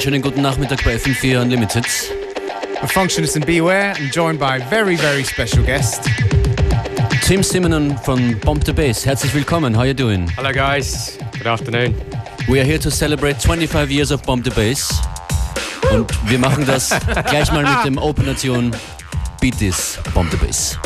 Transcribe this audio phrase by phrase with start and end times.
[0.00, 1.84] Willkommen, willkommen, schönen guten Nachmittag bei FM4 Unlimited.
[2.80, 6.08] We're Functionist and Beware and joined by a very, very special guest.
[7.26, 9.04] Tim Simenon from Bomb the Bass.
[9.04, 10.26] Herzlich willkommen, how are you doing?
[10.36, 11.94] Hello guys, good afternoon.
[12.48, 14.90] We are here to celebrate 25 years of Bomb the Bass.
[15.92, 16.88] Und wir machen das
[17.28, 18.70] gleich mal mit dem Opener-Tune
[19.40, 20.78] Beat This Bomb the Bass.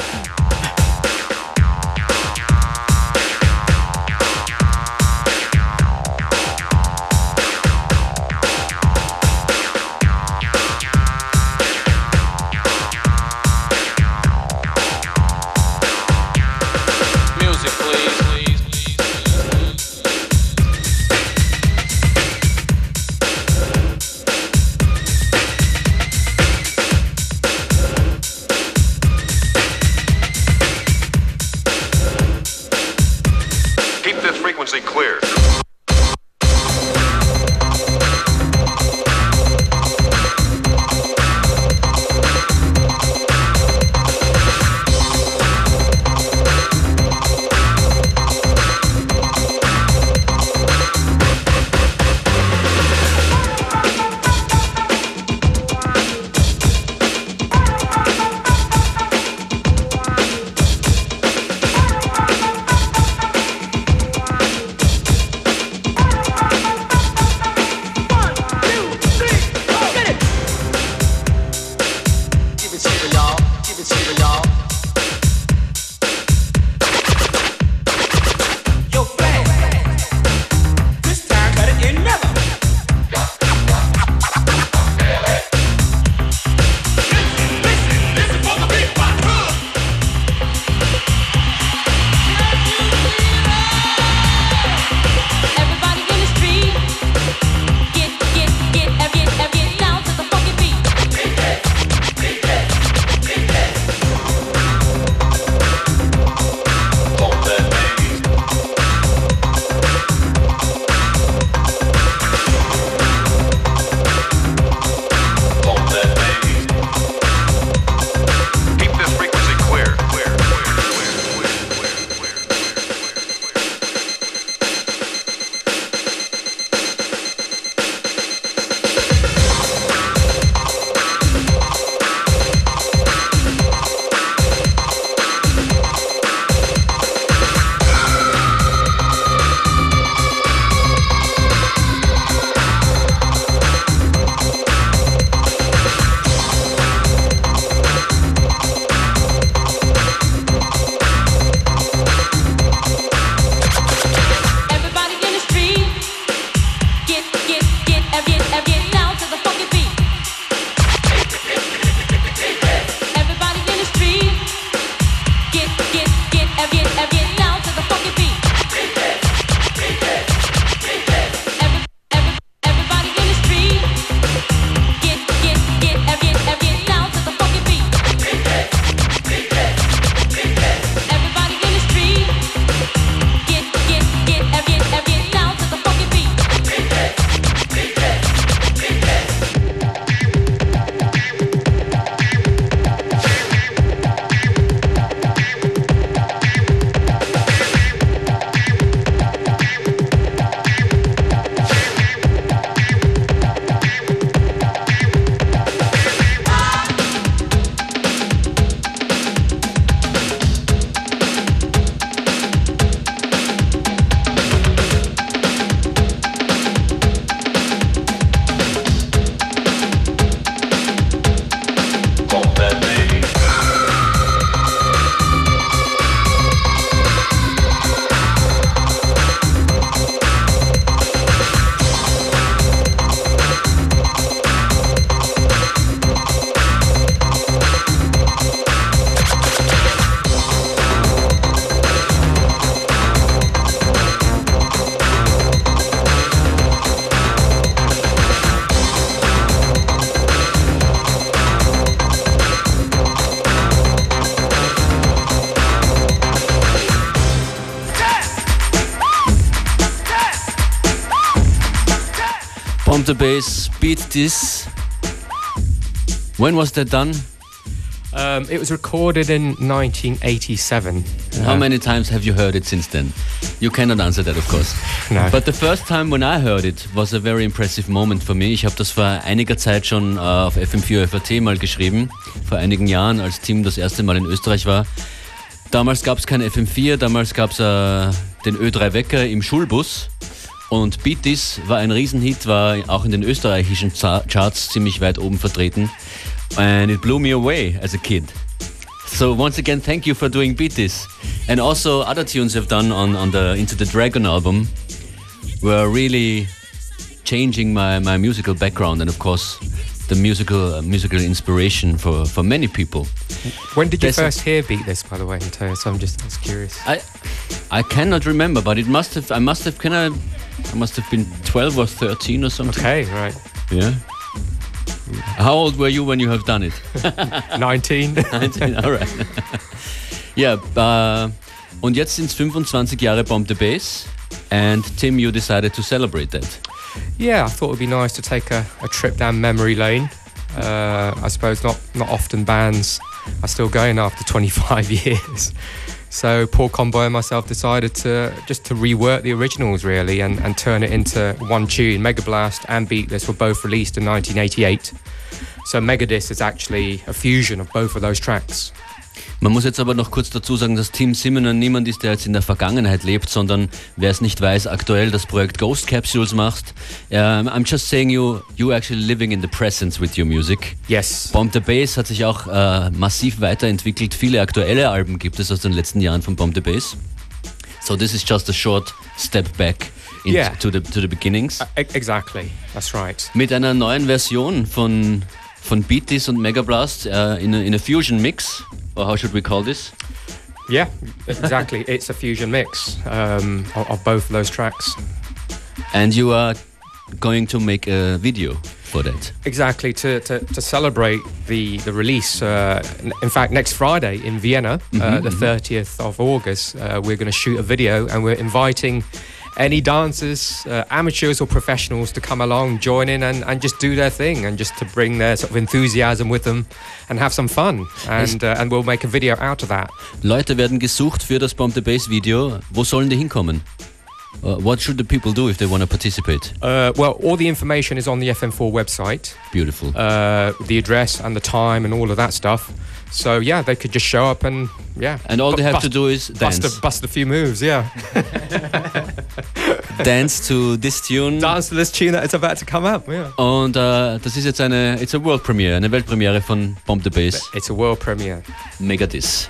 [263.24, 264.66] Bass, beat this.
[266.36, 267.14] When was that done?
[268.12, 271.04] Um, it was recorded in 1987
[271.42, 273.14] How many times have you heard it since then?
[273.60, 274.74] You cannot answer that, of course.
[275.10, 275.26] No.
[275.32, 278.52] But the first time when I heard it was a very impressive moment for me.
[278.52, 282.10] Ich habe das vor einiger Zeit schon äh, auf FM4 FAT mal geschrieben,
[282.46, 284.86] vor einigen Jahren, als Tim das erste Mal in Österreich war.
[285.70, 288.12] Damals gab es kein FM4, damals gab es äh,
[288.44, 290.10] den Ö3 Wecker im Schulbus.
[290.70, 295.38] Und Beat This war ein Riesenhit, war auch in den österreichischen Charts ziemlich weit oben
[295.38, 295.90] vertreten.
[296.56, 298.24] And it blew me away as a kid.
[299.06, 301.06] So once again, thank you for doing Beat This.
[301.48, 304.68] And also other tunes you've done on, on the Into the Dragon album
[305.62, 306.46] were really
[307.24, 309.58] changing my, my musical background and of course
[310.08, 313.06] the musical uh, musical inspiration for, for many people.
[313.74, 315.74] When did you There's first hear Beat This, by the way, Matteo?
[315.74, 316.78] So I'm just, just curious.
[316.86, 317.00] I
[317.70, 320.22] I cannot remember, but it must have I must have kind of
[320.72, 322.84] I must have been 12 or 13 or something.
[322.84, 323.34] Okay, right.
[323.70, 323.94] Yeah.
[325.36, 326.72] How old were you when you have done it?
[327.58, 328.14] 19.
[328.32, 329.08] 19, alright.
[330.36, 331.30] ja, uh,
[331.80, 334.06] und jetzt sind es 25 Jahre Bomb the Bass.
[334.50, 336.58] And Tim, you decided to celebrate that.
[337.18, 340.08] Yeah, I thought it would be nice to take a, a trip down memory lane.
[340.56, 343.00] Uh, I suppose not, not often bands
[343.42, 345.52] are still going after 25 years.
[346.14, 350.56] So Paul Conboy and myself decided to just to rework the originals really and, and
[350.56, 352.00] turn it into one tune.
[352.02, 354.92] Megablast and Beat This were both released in 1988.
[355.64, 358.70] So Megadis is actually a fusion of both of those tracks.
[359.40, 362.26] Man muss jetzt aber noch kurz dazu sagen, dass Tim Simonon niemand ist, der jetzt
[362.26, 366.74] in der Vergangenheit lebt, sondern wer es nicht weiß, aktuell das Projekt Ghost Capsules macht.
[367.10, 370.76] Um, I'm just saying you, you actually living in the presence with your music.
[370.88, 371.28] Yes.
[371.32, 374.14] Bomb the Bass hat sich auch uh, massiv weiterentwickelt.
[374.14, 376.96] Viele aktuelle Alben gibt es aus den letzten Jahren von Bomb the Bass.
[377.82, 379.90] So this is just a short step back
[380.24, 380.54] yeah.
[380.60, 381.60] to, the, to the beginnings.
[381.60, 383.30] Uh, exactly, that's right.
[383.34, 385.22] Mit einer neuen Version von,
[385.60, 388.64] von Beat This und Mega Blast uh, in, a, in a Fusion Mix.
[388.96, 389.92] Or how should we call this?
[390.68, 390.88] Yeah,
[391.26, 391.82] exactly.
[391.88, 394.94] it's a fusion mix um, of, of, both of those tracks.
[395.92, 396.54] And you are
[397.20, 398.54] going to make a video
[398.94, 399.32] for that.
[399.44, 402.42] Exactly to, to, to celebrate the the release.
[402.42, 402.82] Uh,
[403.22, 406.06] in fact, next Friday in Vienna, mm-hmm, uh, the 30th mm-hmm.
[406.06, 409.02] of August, uh, we're going to shoot a video, and we're inviting
[409.56, 413.94] any dancers, uh, amateurs or professionals, to come along, join in, and, and just do
[413.94, 416.66] their thing, and just to bring their sort of enthusiasm with them
[417.08, 417.86] and have some fun.
[418.08, 419.90] And, uh, and we'll make a video out of that.
[420.22, 422.58] Leute werden gesucht für das Bomb the Bass Video.
[422.70, 423.62] Wo sollen die hinkommen?
[424.42, 426.52] Uh, what should the people do if they want to participate?
[426.62, 429.34] Uh, well, all the information is on the FM4 website.
[429.52, 429.88] Beautiful.
[429.96, 432.72] Uh, the address and the time and all of that stuff.
[433.14, 435.18] So yeah, they could just show up and yeah.
[435.26, 436.58] And all they have bust, to do is dance.
[436.58, 437.88] Bust a, bust a few moves, yeah.
[440.02, 441.38] dance to this tune.
[441.38, 443.30] Dance to this tune that is about to come up, yeah.
[443.36, 447.10] Und uh, das ist jetzt eine, it's a world premiere, eine Weltpremiere von Bomb the
[447.10, 447.48] Bass.
[447.54, 448.42] It's a world premiere.
[448.80, 449.48] Megadis.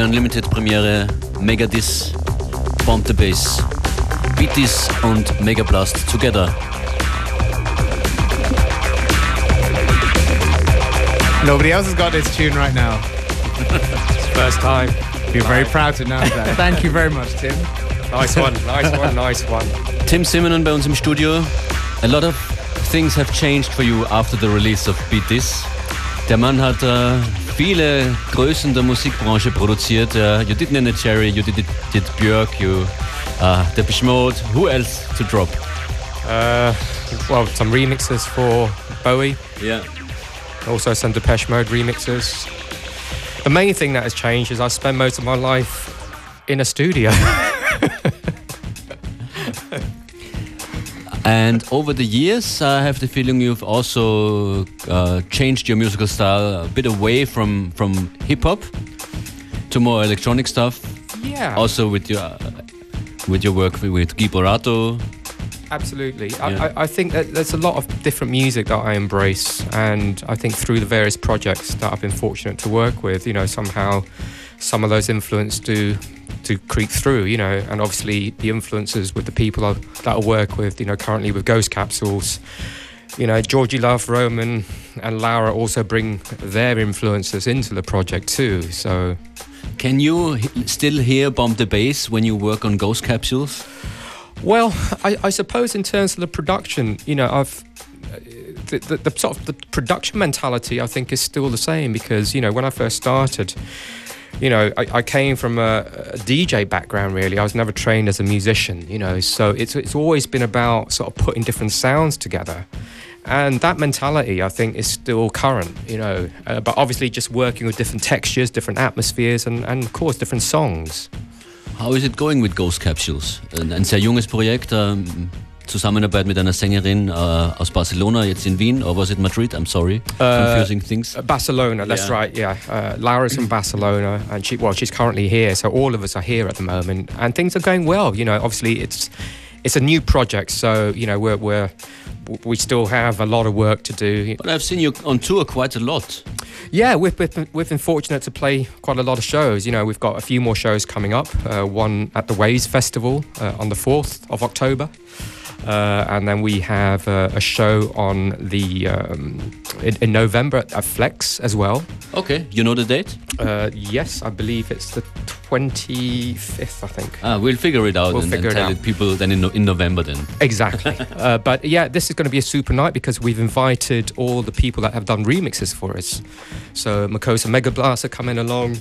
[0.00, 1.06] FM4 Unlimited Premiere
[1.40, 2.12] Megadis
[2.86, 3.62] Bomb the Bass.
[4.36, 6.46] Beaties und Megablast together.
[11.44, 12.98] Nobody else has got this tune right now.
[14.34, 14.90] First time.
[15.34, 16.56] You're very proud to know that.
[16.56, 17.54] Thank you very much, Tim.
[18.10, 19.66] Nice one, nice one, nice one.
[20.06, 21.44] Tim Simenon bei uns im Studio.
[22.02, 22.34] A lot of
[22.90, 25.62] things have changed for you after the release of Beat This.
[26.28, 27.18] Der Mann hat äh,
[27.60, 30.14] viele Größen der Musikbranche produziert.
[30.14, 31.56] Uh, you did Neneh Cherry, you did,
[31.92, 32.86] did Björk, you
[33.42, 34.34] uh, Depeche Mode.
[34.54, 35.50] Who else to drop?
[36.24, 36.72] Uh,
[37.28, 38.70] well, some remixes for
[39.04, 39.36] Bowie.
[39.60, 39.82] Yeah.
[40.66, 42.48] Also some Depeche Mode remixes.
[43.44, 45.92] The main thing that has changed is I spend most of my life
[46.48, 47.10] in a studio.
[51.24, 56.64] And over the years, I have the feeling you've also uh, changed your musical style
[56.64, 57.92] a bit away from from
[58.24, 58.62] hip hop
[59.70, 60.80] to more electronic stuff.
[61.22, 61.54] yeah.
[61.56, 62.38] Also with your uh,
[63.28, 64.98] with your work with Gui Boratto.
[65.70, 66.28] Absolutely.
[66.28, 66.46] Yeah.
[66.46, 70.22] I, I, I think that there's a lot of different music that I embrace, and
[70.28, 73.46] I think through the various projects that I've been fortunate to work with, you know,
[73.46, 74.02] somehow
[74.60, 75.96] some of those influences do
[76.44, 79.72] to creep through, you know, and obviously the influences with the people I,
[80.04, 82.40] that I work with, you know, currently with Ghost Capsules,
[83.18, 84.64] you know, Georgie Love, Roman,
[85.02, 88.62] and Laura also bring their influences into the project too.
[88.62, 89.16] So
[89.78, 93.66] Can you still hear Bomb the Bass when you work on Ghost Capsules?
[94.42, 94.72] Well,
[95.04, 97.64] I, I suppose in terms of the production, you know, I've
[98.66, 102.34] the, the, the sort of the production mentality I think is still the same because
[102.34, 103.54] you know when I first started,
[104.40, 107.38] you know, I, I came from a, a DJ background really.
[107.38, 110.92] I was never trained as a musician, you know, so it's it's always been about
[110.92, 112.66] sort of putting different sounds together.
[113.26, 116.30] And that mentality, I think, is still current, you know.
[116.46, 120.42] Uh, but obviously, just working with different textures, different atmospheres, and, and of course, different
[120.42, 121.10] songs.
[121.76, 123.40] How is it going with Ghost Capsules?
[123.58, 125.30] Ein, ein sehr junges Projekt, ähm,
[125.70, 129.54] Zusammenarbeit mit einer Sängerin äh, aus Barcelona, jetzt in Wien, or was it Madrid?
[129.54, 131.16] I'm sorry, confusing things.
[131.16, 132.18] Uh, Barcelona, that's Yeah.
[132.20, 132.36] right.
[132.36, 135.54] Yeah, uh, Laura's in Barcelona, and she well, she's currently here.
[135.54, 138.16] So all of us are here at the moment, and things are going well.
[138.16, 139.08] You know, obviously it's
[139.62, 141.70] it's a new project, so you know we're we're
[142.44, 144.34] we still have a lot of work to do.
[144.36, 146.22] But I've seen you on tour quite a lot.
[146.72, 149.66] Yeah, we've, we've, been, we've been fortunate to play quite a lot of shows.
[149.66, 151.26] You know, we've got a few more shows coming up.
[151.44, 154.88] Uh, one at the Waves Festival uh, on the 4th of October.
[155.66, 159.38] Uh, and then we have uh, a show on the um,
[159.82, 161.82] in, in November at, Flex as well.
[162.14, 163.16] Okay, you know the date?
[163.38, 165.02] Uh, yes, I believe it's the
[165.50, 167.18] 25th, I think.
[167.22, 168.82] Ah, we'll figure it out We'll and, and it tell out.
[168.82, 170.18] people then in, in November then.
[170.40, 170.96] Exactly.
[171.16, 174.42] uh, but yeah, this is going to be a super night because we've invited all
[174.42, 176.22] the people that have done remixes for us.
[176.72, 178.76] So Makossa Megablast are coming along,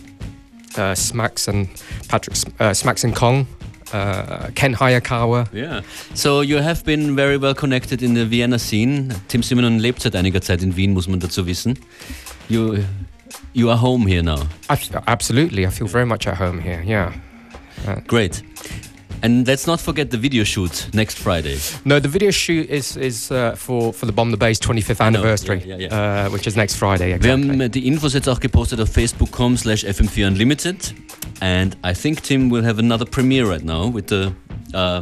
[0.77, 1.67] uh, Smacks and
[2.07, 3.47] Patrick uh, Smacks and Kong,
[3.93, 5.47] uh, Ken Hayakawa.
[5.53, 5.81] Yeah.
[6.13, 9.13] So you have been very well connected in the Vienna scene.
[9.27, 11.77] Tim Simenon lebt seit einiger Zeit in Wien, muss man dazu wissen.
[12.49, 12.83] You,
[13.53, 14.47] you are home here now.
[14.69, 16.81] I, absolutely, I feel very much at home here.
[16.85, 17.13] Yeah.
[18.07, 18.43] Great.
[19.21, 21.57] And let's not forget the video shoot next Friday.
[21.83, 25.05] No, the video shoot is is uh, for for the Bomb the Bass 25th know,
[25.07, 27.07] anniversary, yeah, yeah, Uh, which is next Friday.
[27.09, 27.49] Wir Exactly.
[27.49, 30.93] haben die Infos jetzt auch gepostet auf facebook.com slash fm4 unlimited.
[31.41, 34.31] And I think Tim will have another premiere right now with the
[34.73, 35.01] uh,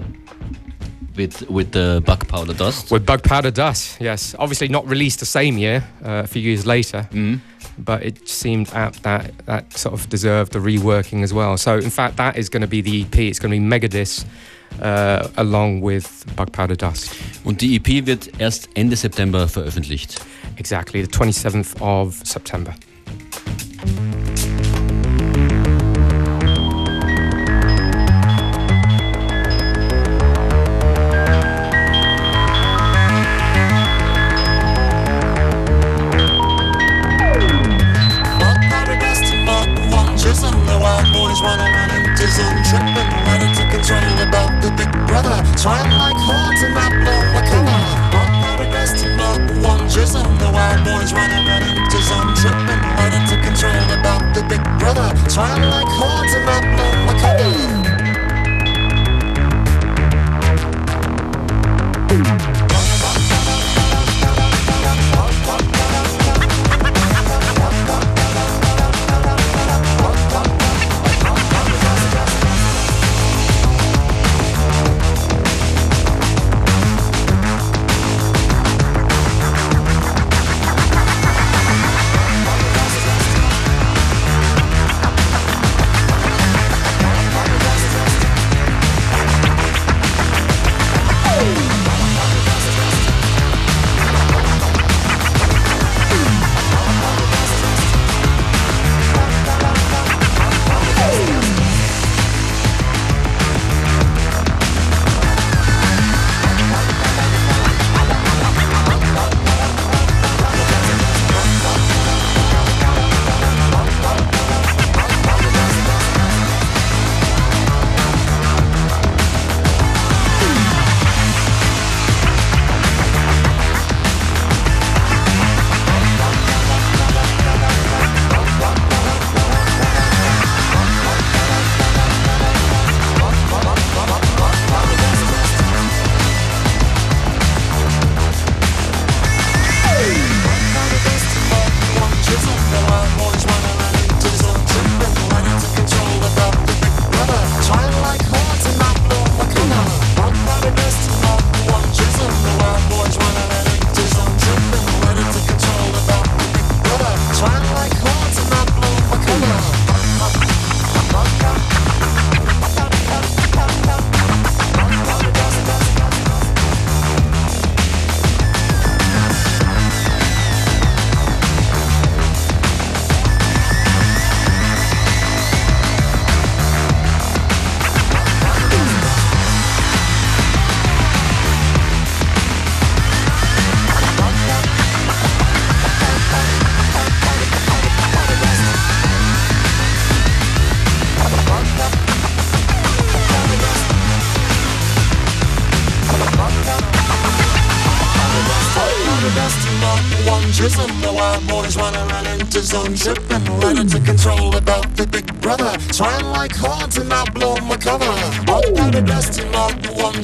[1.16, 2.92] with with the bug Powder Dust.
[2.92, 4.36] With Bug Powder Dust, yes.
[4.38, 7.40] Obviously not released the same year, uh, a few years later, Mm.
[7.78, 11.58] But it seemed apt that that sort of deserved the reworking as well.
[11.58, 13.18] So in fact, that is going to be the EP.
[13.18, 14.26] It's going to be Megadis
[14.82, 17.16] uh, along with Bug Powder Dust.
[17.44, 20.20] Und die EP wird erst Ende September veröffentlicht.
[20.58, 22.74] Exactly, the 27th of September.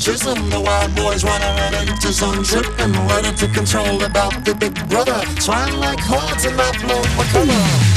[0.04, 0.36] Chisel.
[0.36, 5.22] The wild boys running around into zone tripping, ready to control about the big brother.
[5.40, 7.93] Trying like hard to not blow my cover.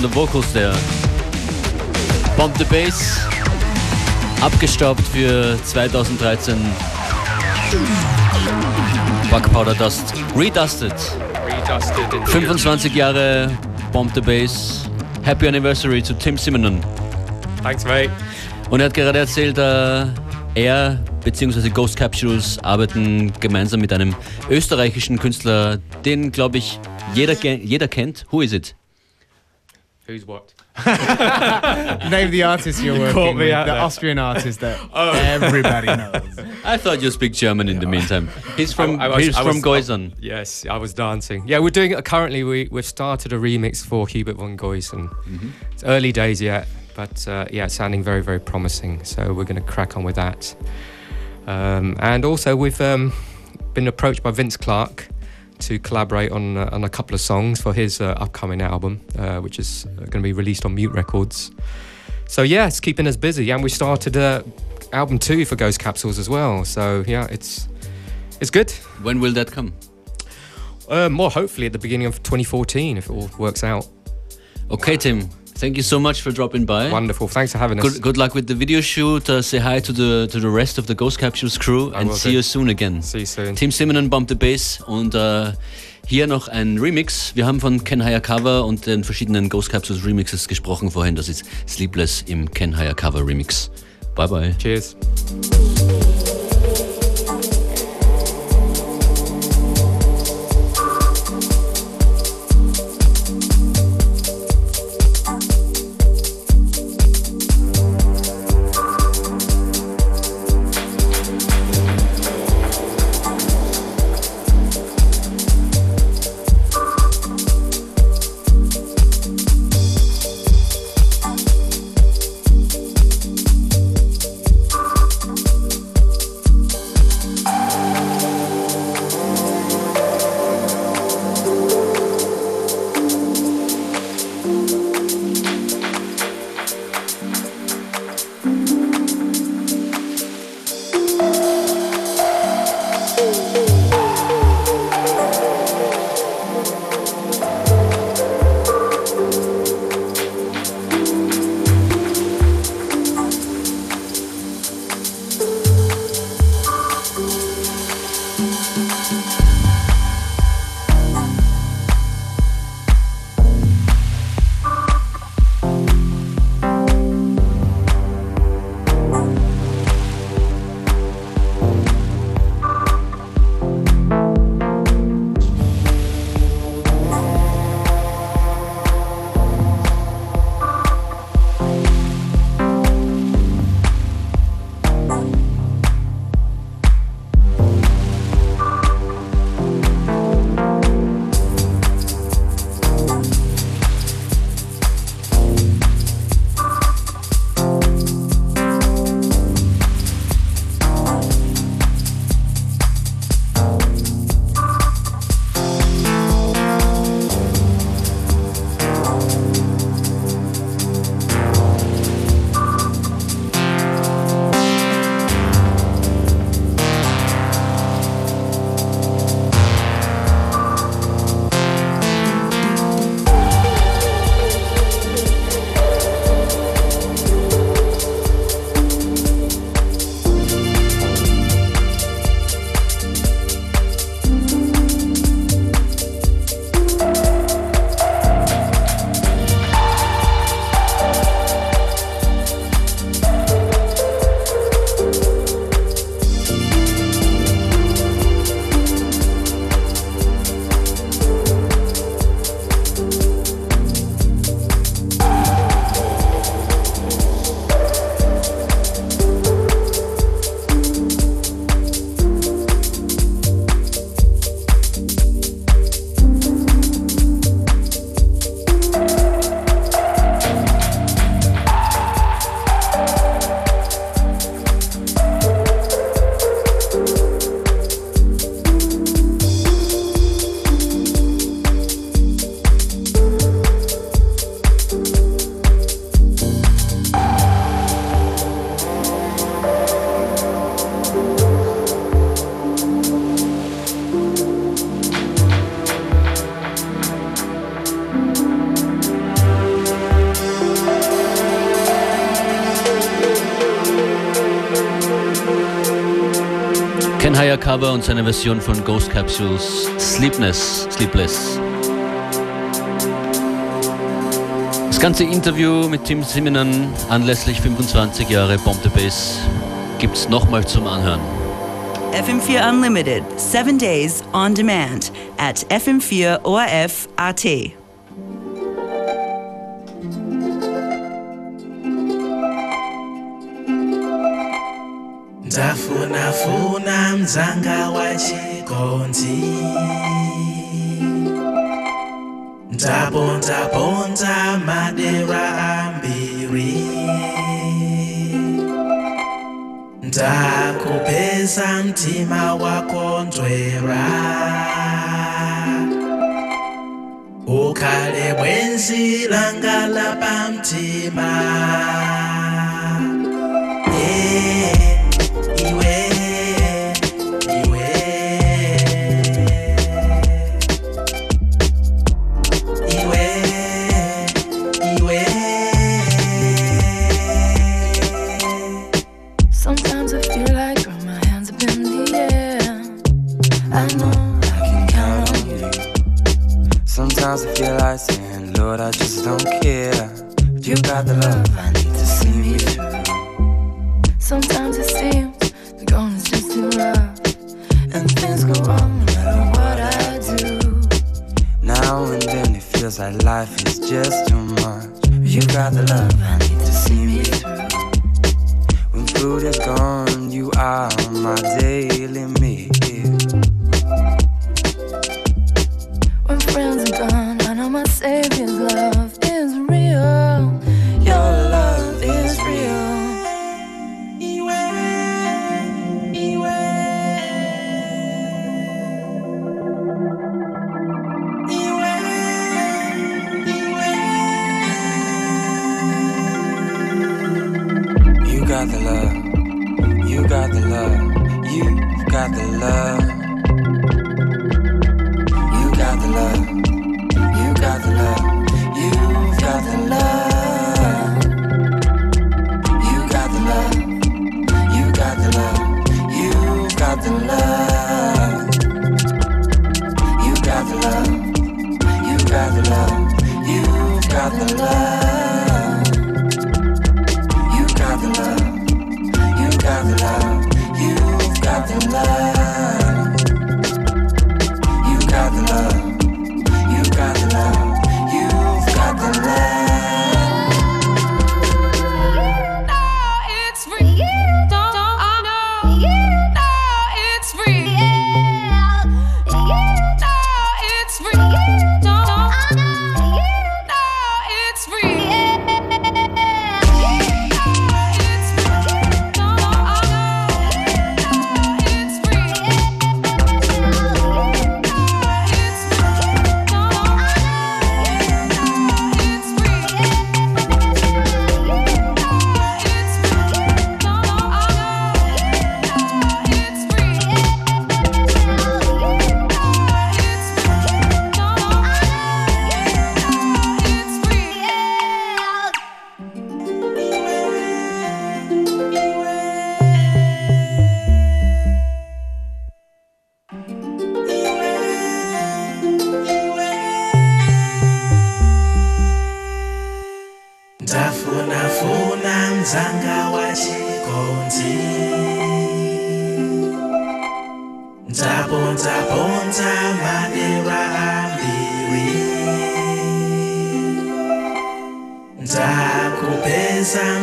[0.00, 0.72] On the vocals there.
[2.36, 3.20] Bomb the Bass,
[4.40, 6.56] abgestaubt für 2013.
[9.30, 10.94] Bug Powder Dust, redusted.
[11.46, 12.28] Redusted.
[12.28, 13.50] 25 Jahre
[13.92, 14.88] Bomb the Bass.
[15.22, 16.80] Happy Anniversary zu Tim Simonon.
[17.62, 18.10] Thanks, mate.
[18.70, 20.06] Und er hat gerade erzählt, äh,
[20.54, 21.68] er bzw.
[21.68, 24.14] Ghost Capsules arbeiten gemeinsam mit einem
[24.48, 26.78] österreichischen Künstler, den, glaube ich,
[27.14, 28.24] jeder, jeder kennt.
[28.30, 28.74] Who is it?
[30.10, 30.52] Who's what?
[32.10, 33.52] Name the artist you're working caught me with.
[33.54, 33.80] out The there.
[33.82, 36.36] Austrian artist that everybody knows.
[36.64, 38.28] I thought you speak German in the meantime.
[38.56, 40.12] He's from I- I was- he's I from was- Goisern.
[40.20, 41.44] Yes, I was dancing.
[41.46, 42.42] Yeah, we're doing it currently.
[42.42, 45.14] We we've started a remix for Hubert von Goisern.
[45.72, 49.04] It's early days yet, but uh, yeah, it's sounding very very promising.
[49.04, 50.56] So we're going to crack on with that.
[51.46, 53.12] Um, and also we've um,
[53.74, 55.08] been approached by Vince Clarke
[55.60, 59.40] to collaborate on uh, on a couple of songs for his uh, upcoming album, uh,
[59.40, 61.50] which is going to be released on Mute Records.
[62.26, 64.42] So yeah, it's keeping us busy, and we started uh,
[64.92, 66.64] album two for Ghost Capsules as well.
[66.64, 67.68] So yeah, it's
[68.40, 68.70] it's good.
[69.02, 69.72] When will that come?
[70.88, 73.86] Uh, more hopefully at the beginning of 2014 if it all works out.
[74.70, 75.28] Okay, Tim.
[75.54, 76.90] Thank you so much for dropping by.
[76.90, 77.28] Wonderful.
[77.28, 77.84] Thanks for having us.
[77.84, 79.28] Good, good luck with the video shoot.
[79.28, 82.14] Uh, say hi to the to the rest of the Ghost Capsules crew I and
[82.14, 82.36] see do.
[82.36, 83.02] you soon again.
[83.02, 83.54] See you soon.
[83.56, 85.52] Tim Simonon Bump the Bass und äh,
[86.06, 87.32] hier noch ein Remix.
[87.34, 91.14] Wir haben von Ken Cover und den verschiedenen Ghost Capsules Remixes gesprochen vorhin.
[91.14, 93.70] Das ist Sleepless im Ken Cover Remix.
[94.14, 94.54] Bye bye.
[94.58, 94.96] Cheers.
[307.70, 311.60] Cover und seine Version von Ghost Capsules Sleepness, Sleepless.
[314.88, 319.38] Das ganze Interview mit Tim Simonen anlässlich 25 Jahre Bomb the Bass
[320.00, 321.20] gibt's nochmal zum Anhören.
[322.12, 327.79] FM4 Unlimited, 7 days on demand at FM4ORF.at.
[344.30, 345.44] na madera
[345.82, 346.74] ambiri.
[350.02, 354.06] Ndakupesa mtima wakondwera
[357.46, 361.30] ukhale bwenzi langa lapamtima
[363.98, 364.99] yeah.
[405.60, 406.19] got the love.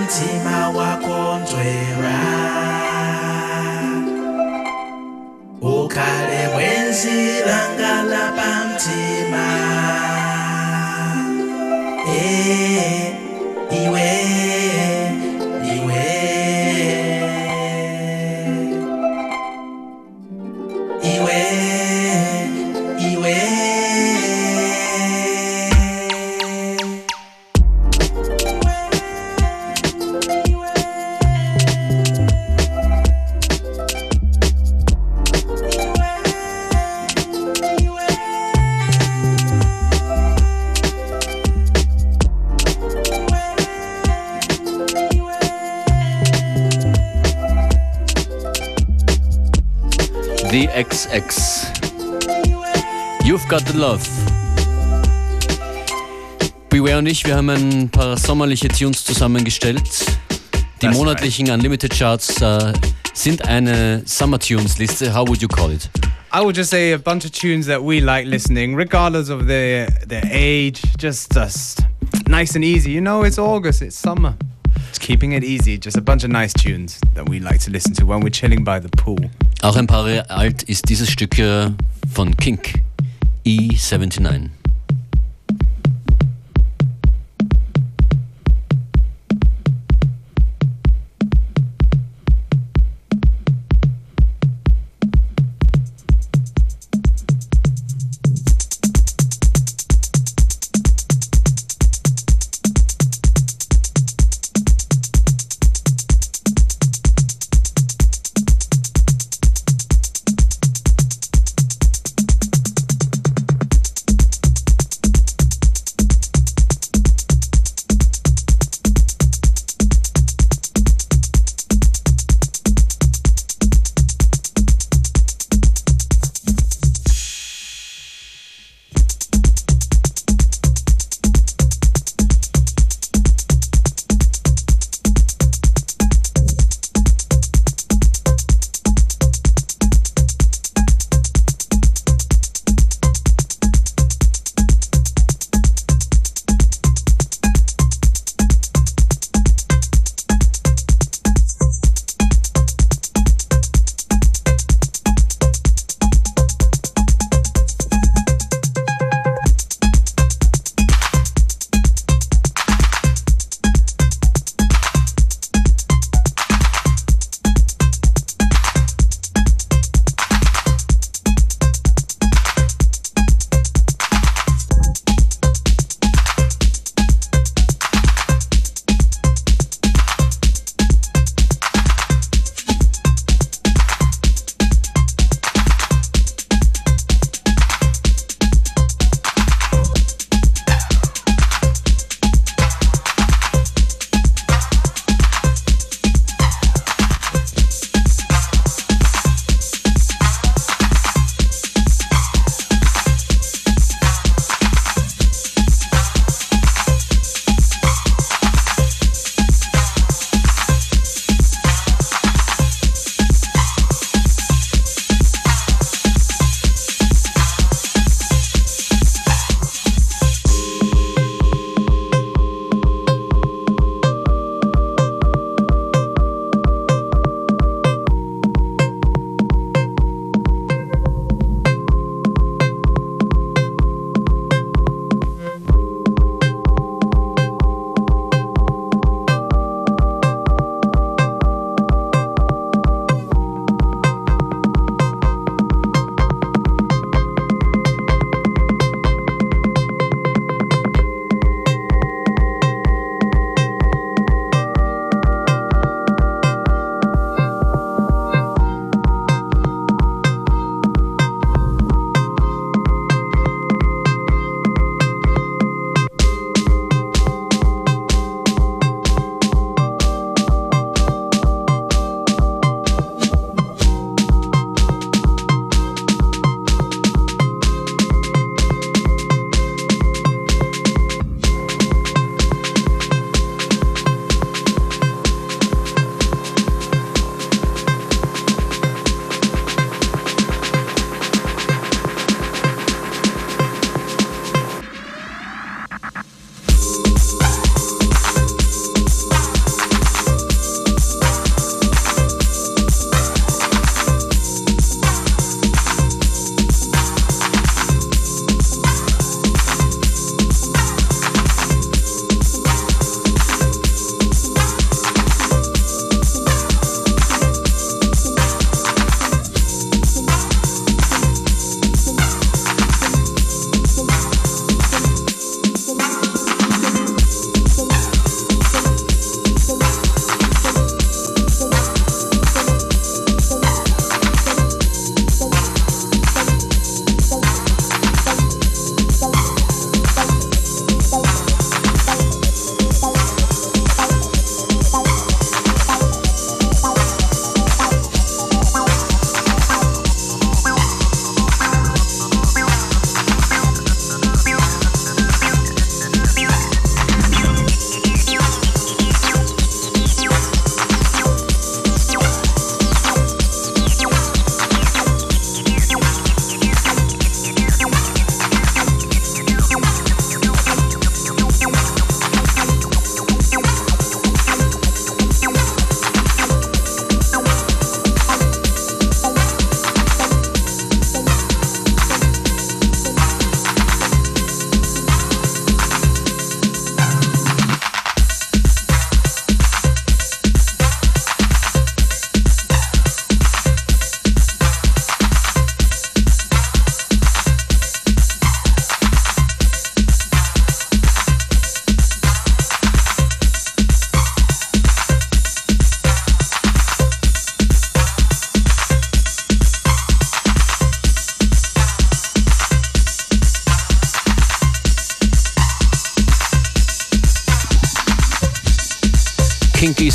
[0.06, 2.18] nzima wakonzwera
[5.62, 7.60] ukale bwenzira
[57.38, 59.84] wir haben ein paar sommerliche Tunes zusammengestellt.
[60.82, 62.74] Die That's monatlichen Unlimited Charts äh,
[63.14, 65.14] sind eine Summer Tunes Liste.
[65.14, 65.88] How would you call it?
[66.34, 69.86] I would just say a bunch of tunes that we like listening, regardless of their
[70.08, 70.82] their age.
[70.98, 71.84] Just just
[72.28, 72.90] nice and easy.
[72.90, 74.34] You know, it's August, it's summer.
[74.88, 75.78] Just keeping it easy.
[75.78, 78.64] Just a bunch of nice tunes that we like to listen to when we're chilling
[78.64, 79.30] by the pool.
[79.62, 81.76] Auch ein paar Jahre alt ist dieses Stück hier
[82.12, 82.82] von Kink,
[83.46, 84.50] E79.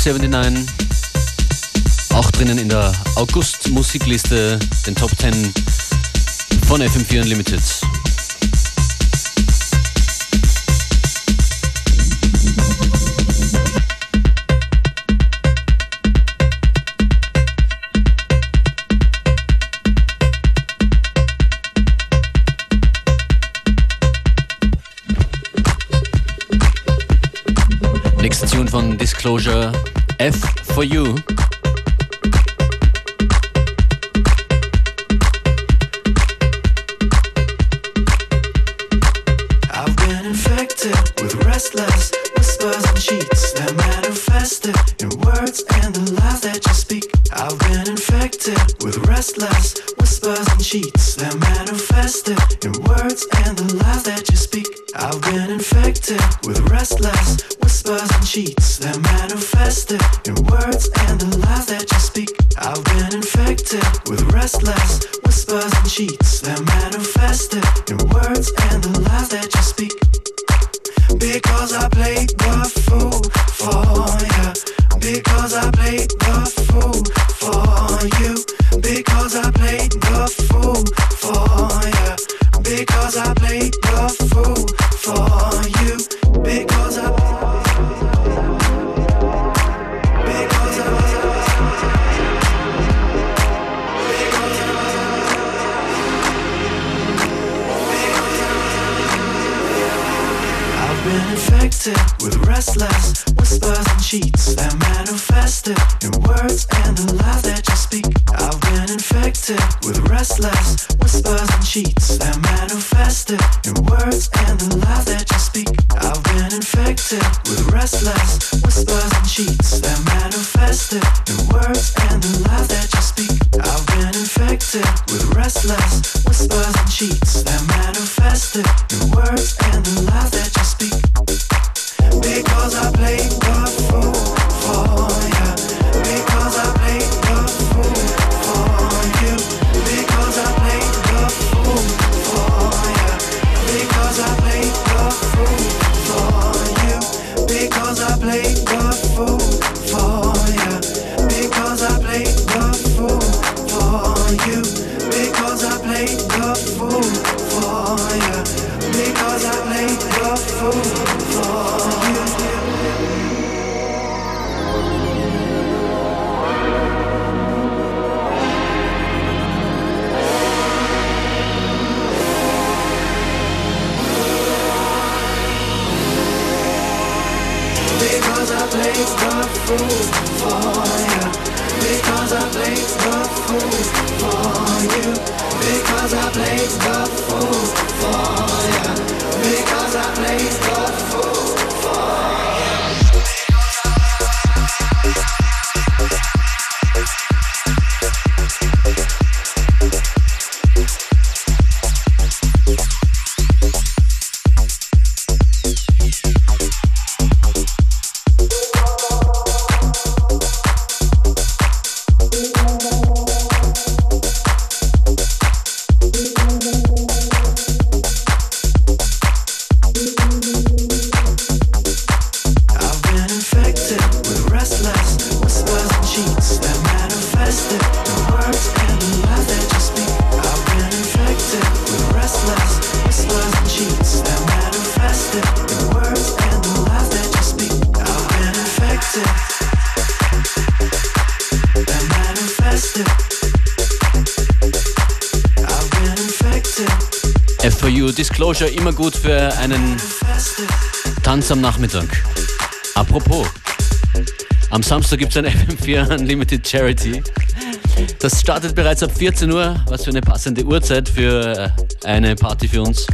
[0.05, 0.65] 79.
[2.13, 5.53] Auch drinnen in der August-Musikliste, den Top 10
[6.67, 7.61] von FM4 Unlimited.
[28.73, 29.69] van Disclosure,
[30.17, 31.32] F for You.
[111.73, 115.73] Cheats that manifested in words and the lies that you speak.
[115.89, 121.01] I've been infected with restless whispers and cheats that manifested
[248.63, 249.97] Disclosure immer gut für einen.
[251.21, 252.05] Tanz am Nachmittag.
[252.95, 253.47] Apropos,
[254.69, 255.45] am Samstag gibt es ein
[255.77, 257.21] FM4 Unlimited Charity.
[258.19, 259.75] Das startet bereits ab 14 Uhr.
[259.87, 263.05] Was für eine passende Uhrzeit für äh, eine Party für uns.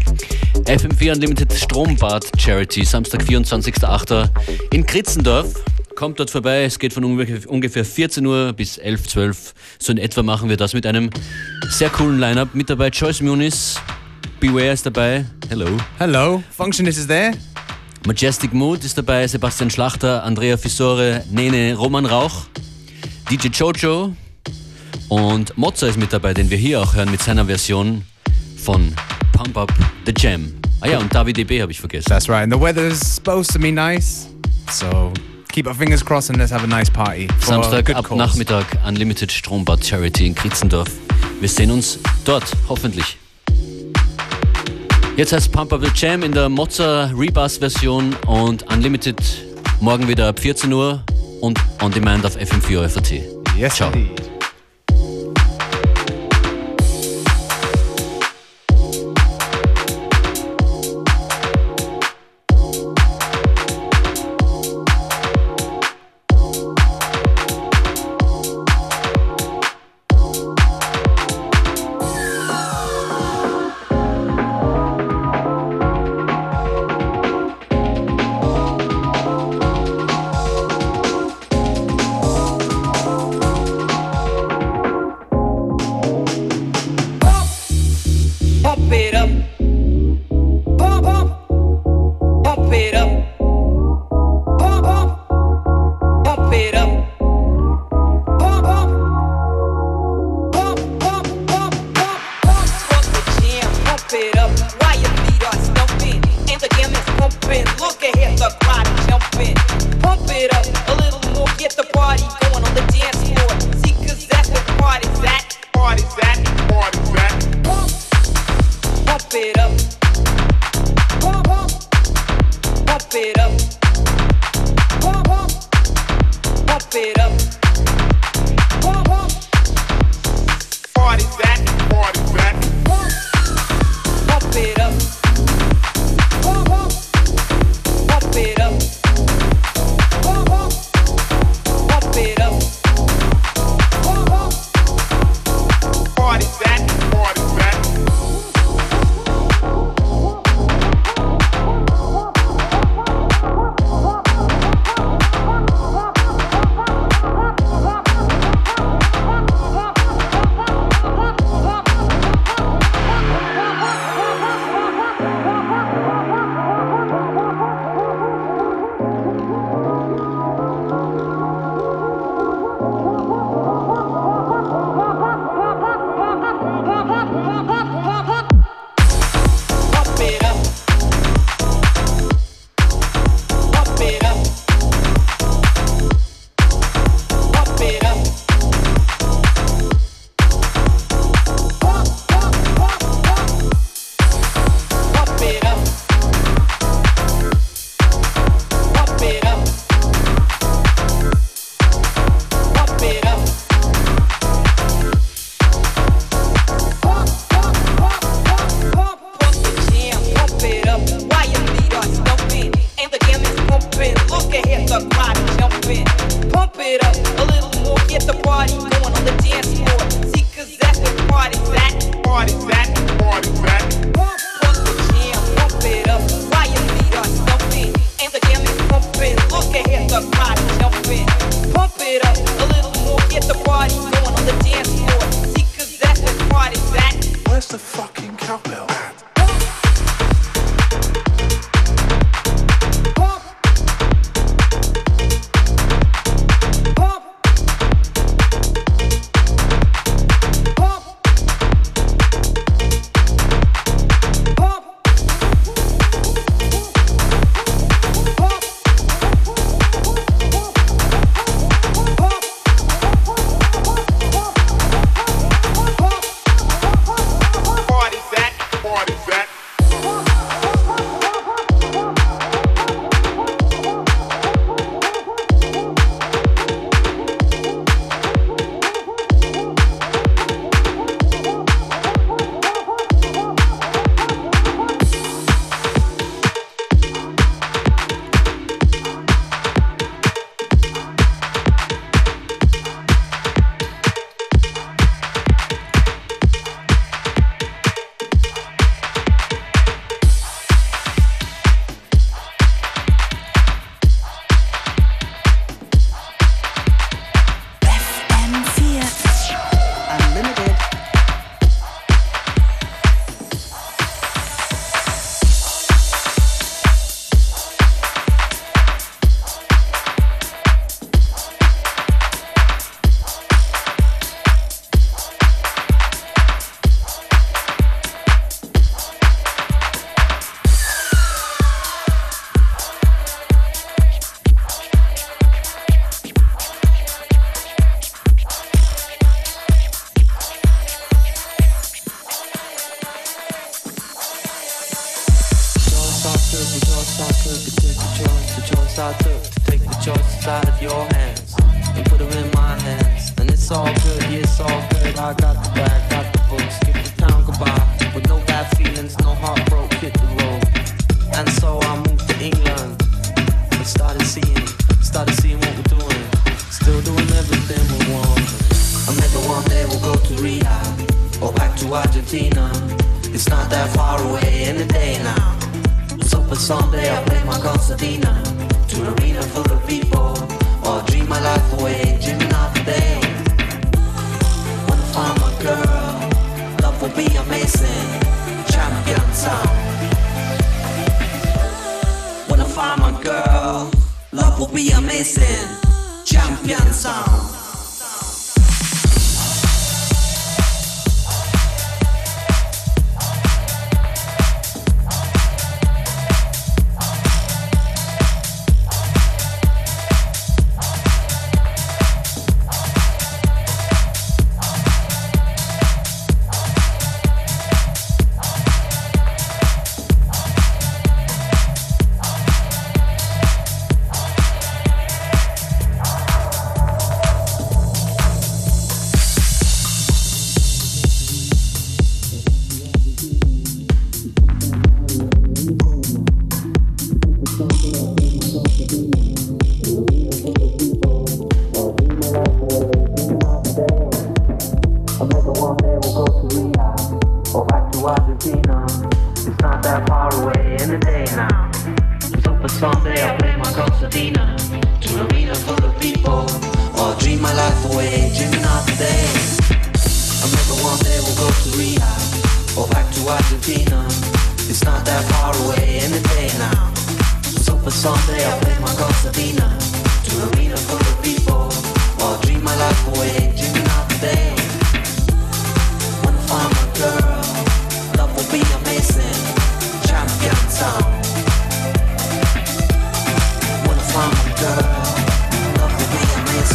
[0.65, 4.29] FM4 Unlimited Strombad Charity, Samstag, 24.08.
[4.71, 5.47] in Kritzendorf.
[5.95, 9.53] Kommt dort vorbei, es geht von ungefähr- ungefähr 14 Uhr bis 11, 12.
[9.79, 11.09] So in etwa machen wir das mit einem
[11.69, 12.53] sehr coolen Lineup.
[12.53, 13.75] Mit dabei Joyce Muniz,
[14.39, 15.25] Beware ist dabei.
[15.49, 15.67] Hello.
[15.97, 17.33] Hello, Functionist is there.
[18.07, 22.45] Majestic Mood ist dabei, Sebastian Schlachter, Andrea Fissore, Nene, Roman Rauch,
[23.29, 24.15] DJ Jojo
[25.09, 28.05] und Mozza ist mit dabei, den wir hier auch hören mit seiner Version
[28.55, 28.93] von
[29.33, 29.73] Pump Up
[30.05, 30.53] the Jam.
[30.79, 32.07] Ah ja, und David EB habe ich vergessen.
[32.07, 32.43] That's right.
[32.43, 34.29] And the weather is supposed to be nice,
[34.71, 35.11] so
[35.51, 37.27] keep our fingers crossed and let's have a nice party.
[37.41, 38.17] Samstag ab cause.
[38.17, 40.89] Nachmittag Unlimited Strombad Charity in Kritzendorf.
[41.41, 43.17] Wir sehen uns dort, hoffentlich.
[45.19, 49.17] Jetzt heißt Pump Up the Jam in der Mozza Rebus Version und Unlimited
[49.81, 51.03] morgen wieder ab 14 Uhr
[51.41, 53.21] und on demand auf FM4 FAT.
[53.57, 53.91] Yes, Ciao.
[53.91, 54.28] indeed.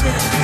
[0.04, 0.43] Be